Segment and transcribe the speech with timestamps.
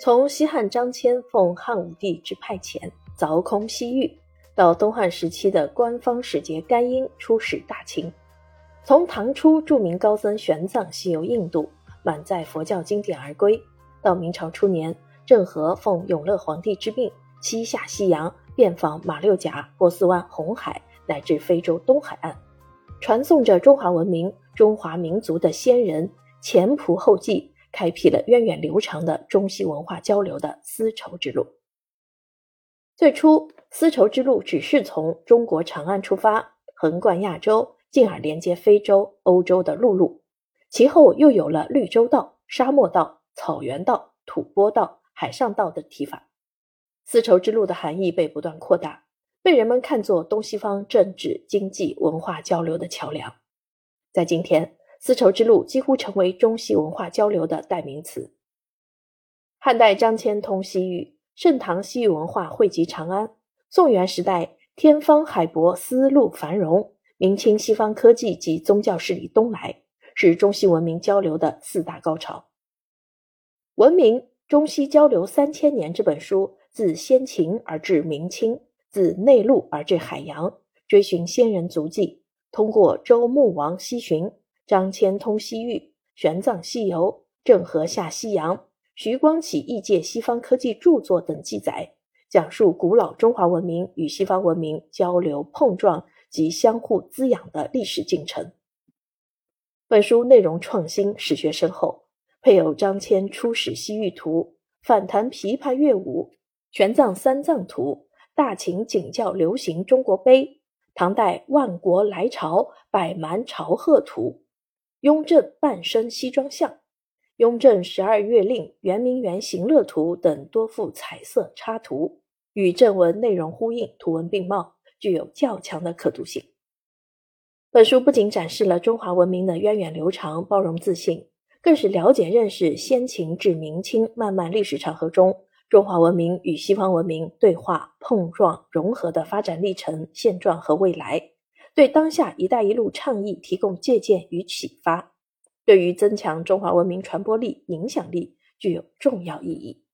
[0.00, 2.80] 从西汉张骞奉汉武帝之派遣
[3.18, 4.08] 凿空西域，
[4.54, 8.08] 到东汉时期的官方使节甘英出使大秦；
[8.84, 11.68] 从唐初著名高僧玄奘西游印度，
[12.04, 13.60] 满载佛教经典而归，
[14.00, 14.94] 到明朝初年
[15.26, 17.10] 郑和奉永乐皇帝之命
[17.40, 22.36] 西下西洋，遍访马六甲、波斯湾、红海乃至非洲东海岸，
[23.00, 26.08] 传颂着中华文明、中华民族的先人
[26.40, 27.50] 前仆后继。
[27.70, 31.46] 开辟了源远流长的中西文化交流的丝绸之路。
[32.96, 40.22] 最初，丝绸之路只是从中国长安出发，横贯亚洲，进而连接非洲、欧洲的陆路。
[40.68, 46.28] 其后又有了绿洲道、沙漠道、草原道、吐蕃道、海上道的提法。
[47.04, 49.04] 丝绸之路的含义被不断扩大，
[49.42, 53.34] 被人们看作东西方政治、经济、文化交流的桥梁。
[54.12, 54.77] 在今天。
[54.98, 58.34] 丝绸之路几乎成为中西文化交流的代名词。
[59.58, 63.28] 汉代张骞通西域，盛唐西域文化汇集长安；
[63.70, 69.82] 宋元时代天方海博，丝路繁荣；明清西方科技及宗教势力东来，
[70.14, 72.38] 是中西文明交流的四大高潮。
[73.74, 84.30] 《文明中西交流三千年》这本书，自先秦而至明清，自内陆而至海洋，追寻先人足迹，通过周穆王西巡。
[84.68, 91.94] 张骞通西域，玄奘西游，郑和下西洋，徐光启译介西方科技著作等记载，
[92.28, 98.52] 讲述古老中华文明与西方文明交流碰撞及相互滋养的历史进程。
[99.86, 102.04] 本书内容创新，史学深厚，
[102.42, 106.32] 配有张骞出使西域图、反弹琵琶乐舞、
[106.72, 110.60] 玄奘三藏图、大秦景教流行中国碑、
[110.94, 114.42] 唐代万国来朝百蛮朝贺图。
[115.00, 116.78] 雍正半身西装像、
[117.36, 122.20] 雍正十二月令圆明园行乐图等多幅彩色插图，
[122.52, 126.42] 与正文内容呼应，图文并茂，具有较强的可读性。
[127.70, 131.28] 本书不仅展示了中华文明的源远流长、包容自信，
[131.62, 141.30] 更是了解认识先秦至明清漫漫历史长河中中华文明与西方文明对话、碰撞、融合的发展历程、现状和未来。
[141.78, 145.14] 对当下“一带一路”倡议提供借鉴与启发，
[145.64, 149.84] 对于增强中华文明传播力、影响力具有重要意义。